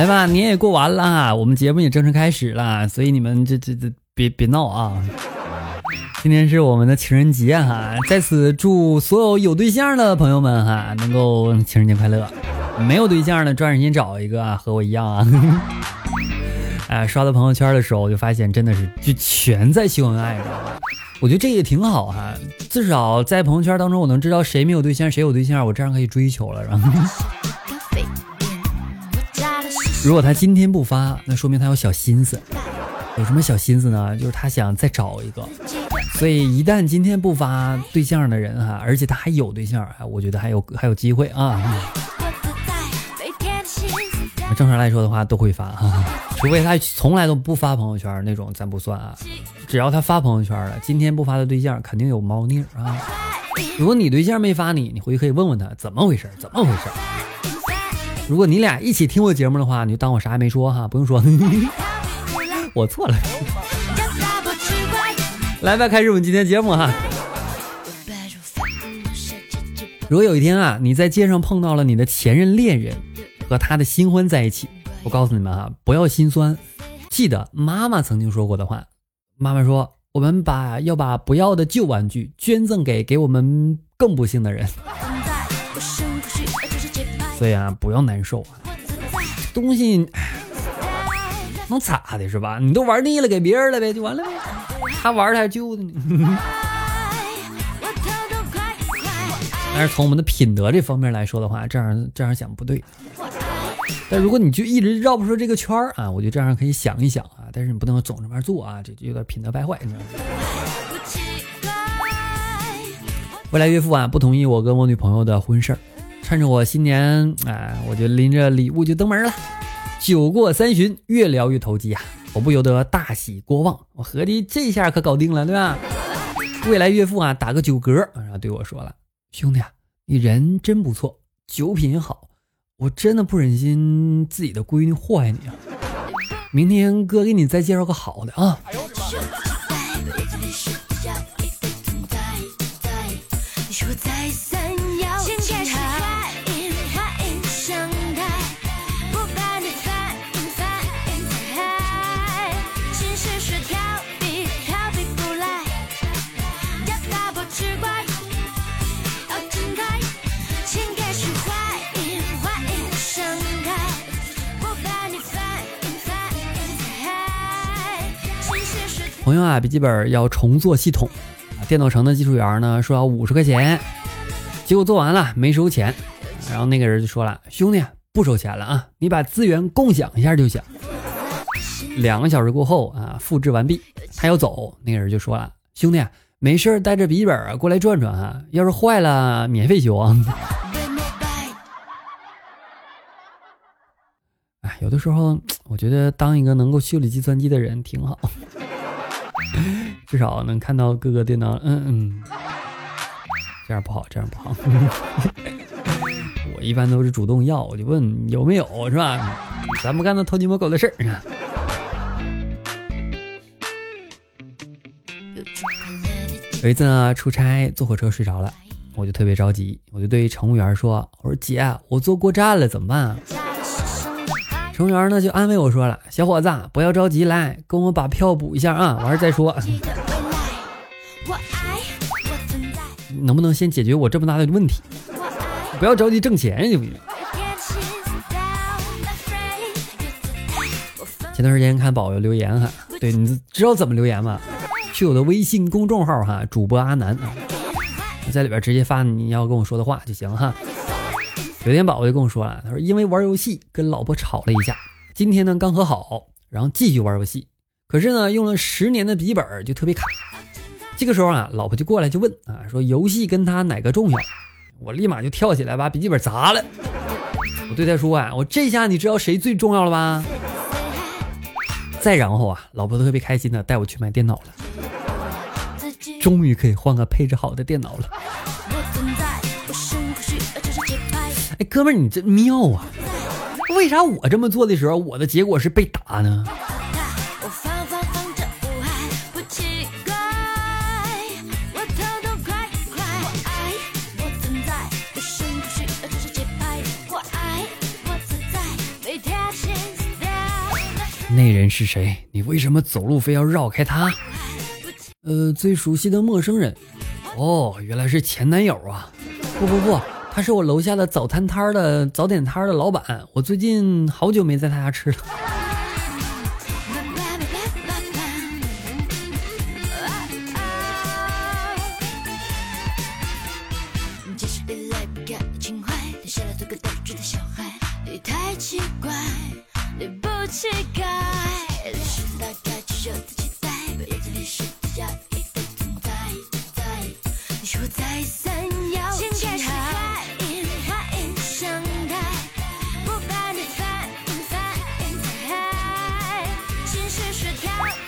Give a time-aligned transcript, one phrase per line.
[0.00, 4.96] 来吧，年也过完了，我们节目也正式开始了，所以你们这这这别别闹啊！
[6.22, 12.26] 今天是我们的情人节哈，在此祝所有有对象的朋友们哈，能够情人节快乐。
[12.78, 15.26] 没有对象的，抓紧时间找一个啊，和我一样啊。
[16.88, 20.78] 哎，刷到朋友圈的时候，我就发现真的是就全在秀恩爱，知道吧？
[21.20, 22.32] 我觉得这也挺好哈，
[22.70, 26.64] 至少在朋友圈当中，我能知道谁没有对象，谁有对象，我这样可以追求了。
[26.64, 26.90] 然后，
[30.02, 32.40] 如果他今天不发，那说明他有小心思。
[33.18, 34.16] 有什么小心思呢？
[34.16, 35.46] 就是他想再找一个。
[36.14, 41.60] 所以一旦今天不发对象的人哈，而且他还有对象，哎，我觉得还有还有机会啊。
[44.56, 46.04] 正常来说的话都会发哈，
[46.38, 49.14] 除非他从来都不发朋友圈那种，咱不算啊。
[49.66, 52.96] 只要他发朋友圈了，今天不发的对象肯定有猫腻啊。
[53.78, 56.88] 如果你对象没发你，你回去可以问问他怎么回事，怎么回事。
[58.30, 61.20] 如果你俩一起听我节目的话，你就当我啥也没说哈，不用说，
[62.74, 63.16] 我错了。
[65.62, 66.88] 来吧，开始我们今天节目哈。
[70.08, 72.94] 如果有一天啊，你在街上碰到了你的前任恋人
[73.48, 74.68] 和他的新欢在一起，
[75.02, 76.56] 我告诉你们啊，不要心酸，
[77.10, 78.84] 记得妈妈曾经说过的话。
[79.38, 84.68] 妈妈说，我们把要把不要的旧玩具捐赠给给我们更不幸的人。
[87.40, 88.60] 所以啊，不要难受啊，
[89.54, 90.06] 东西
[91.68, 92.58] 能咋的，是吧？
[92.58, 94.30] 你都玩腻了，给别人了呗，就完了呗。
[95.00, 96.38] 他玩的还旧的呢，
[99.72, 102.84] 但是从我们的品德这方面来说的话，这样这样想不对。
[104.10, 110.06] 但如果你就一直绕不出这个圈儿啊，我觉得这样可以想一想啊，但是你不能总这么做啊，这就有点品德败坏，你知道吗？
[113.50, 115.78] 未来岳父啊不同意我跟我女朋友的婚事儿，
[116.30, 119.34] 趁着我新年啊，我就拎着礼物就登门了。
[119.98, 122.00] 酒过三巡，越聊越投机啊。
[122.32, 125.76] 我不由得大喜过望，我合计这下可搞定了，对吧？
[126.68, 128.94] 未来岳父啊，打个酒嗝，然后对我说了
[129.34, 129.72] ：“兄弟啊，
[130.06, 131.18] 你人真不错，
[131.48, 132.28] 酒品好，
[132.76, 135.54] 我真的不忍心自己的闺女祸害你啊！
[136.52, 138.60] 明天哥给你再介绍个好的啊。”
[169.30, 171.08] 朋友啊，笔记本要重做系统，
[171.68, 173.78] 电脑城的技术员呢说要五十块钱，
[174.64, 175.94] 结果做完了没收钱，
[176.50, 177.80] 然后那个人就说了：“兄弟，
[178.12, 180.60] 不收钱了啊，你把资源共享一下就行。”
[181.98, 183.80] 两个小时过后啊，复制完毕，
[184.16, 186.04] 他要走，那个人就说了：“兄弟，
[186.40, 190.16] 没事带着笔记本过来转转啊，要是坏了免费修啊。”
[194.62, 198.18] 哎，有的时候我觉得当一个能够修理计算机的人挺好。
[200.06, 202.22] 至少能看到各个电脑，嗯嗯，
[203.66, 204.56] 这样不好，这样不好。
[206.56, 209.36] 我一般都是主动要，我就问有没有，是吧？
[209.82, 210.94] 咱不干那偷鸡摸狗的事儿。
[216.62, 218.52] 有一次呢，出差坐火车睡着了，
[218.94, 223.16] 我就特别着急，我就对乘务员说：“我说姐，我坐过站了，怎么办？”
[224.80, 229.54] 乘务员呢就安慰我说了：“小伙子，不要着急，来跟我把票补一下啊，完事再说。
[233.20, 234.80] 能不能先解决我这么大的问题？
[235.78, 236.94] 不要着急挣钱，行不行？”
[241.36, 242.66] 前段时间看宝宝留言哈，
[242.98, 244.40] 对，你知道怎么留言吗？
[244.94, 247.34] 去我的微信公众号哈，主播阿南啊，
[248.32, 250.54] 在里边直接发你要跟我说的话就行哈。
[251.66, 254.74] 有天宝宝就跟我说了，他说因为玩游戏跟老婆吵了一架，
[255.14, 257.48] 今天呢刚和好，然后继续玩游戏，
[257.86, 260.06] 可是呢用了十年的笔记本就特别卡。
[260.96, 264.18] 这个时候啊，老婆就过来就问啊，说游戏跟他哪个重要？
[264.78, 266.64] 我立马就跳起来把笔记本砸了。
[267.68, 270.24] 我对他说啊，我这下你知道谁最重要了吧？
[272.00, 274.54] 再然后啊，老婆特别开心的带我去买电脑了，
[276.22, 278.08] 终于可以换个配置好的电脑了。
[281.60, 282.86] 哎，哥们儿，你这妙啊！
[283.76, 286.42] 为啥我这么做的时候，我的结果是被打呢？
[301.32, 302.16] 那人是谁？
[302.32, 304.10] 你为什么走路非要绕开他？
[305.24, 306.74] 呃，最熟悉的陌生人。
[307.36, 309.12] 哦，原来是前男友啊！
[309.58, 310.00] 不不不，
[310.42, 313.02] 是我楼下的早餐摊的早点摊的老板。
[313.32, 315.49] 我最近好久没在他家吃了。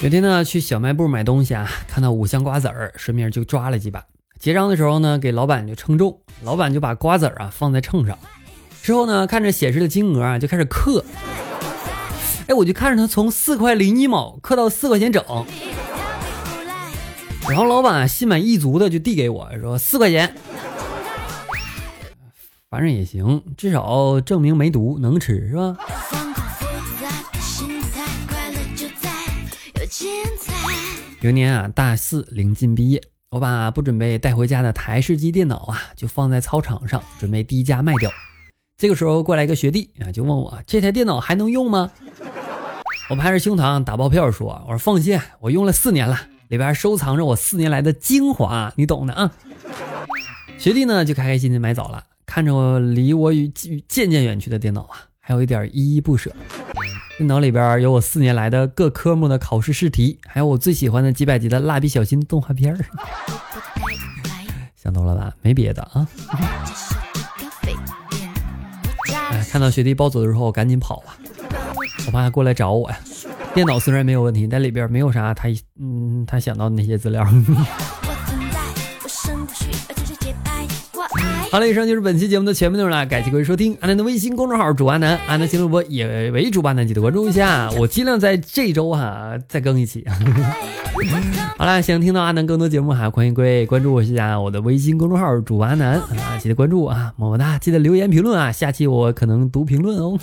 [0.00, 4.04] 有天呢，去小卖部买东西啊，看到五箱瓜子儿，顺便就抓了几把。
[4.38, 8.18] 结账的时候呢，给老板就称重，老板就把瓜子儿啊放在秤上，
[8.82, 11.02] 之后呢，看着显示的金额啊，就开始刻。
[12.46, 15.24] 哎，我就看着他从四块零一毛刻到四块钱整，
[17.48, 20.36] 然后老板心满意足的就递给我说四块钱，
[22.68, 25.74] 反正也行，至少证明没毒，能吃是吧？
[31.20, 38.10] 有年啊，大四临近毕业，我把不准备带回家的台式机电脑啊，就放在操场上，准备低价卖掉。
[38.76, 41.90] 这个时候过来一个学弟啊，就问我这台电脑还能用吗？
[43.08, 49.32] 我拍着胸膛打包票说：“我说放心，我用了四年了，里边收藏着我四年来的精华，你懂的啊。”
[50.58, 53.48] 学弟呢就开开心心买走了，看着我离我与
[53.88, 56.30] 渐渐远去的电脑啊，还有一点依依不舍。
[57.18, 62.78] 电脑里边有我四年来的各科目的考试试题，还有我最喜欢的几百集的蜡笔小新动画片儿。
[64.76, 65.34] 想多了吧？
[65.42, 66.06] 没别的啊。
[69.32, 71.18] 哎，看到学弟抱走的时候，赶紧跑啊，
[72.06, 72.96] 我怕他过来找我呀。
[73.52, 75.48] 电脑虽然没有问题，但里边没有啥他
[75.80, 77.26] 嗯他想到的那些资料。
[81.50, 83.74] 好了，以上就是本期节目的全部内容了，感谢各位收听。
[83.80, 90.04] 阿南的微信公众号主阿南，阿南新主播也为主阿南，记得关注一下，我尽量在这周哈再更一期。
[91.56, 100.18] 好了，想听到阿南更多节目哈，欢迎各位关注我一下我的微信公众号主阿南啊，记得关注啊，么么哒，记得留言评论啊，下期我可能读评论哦。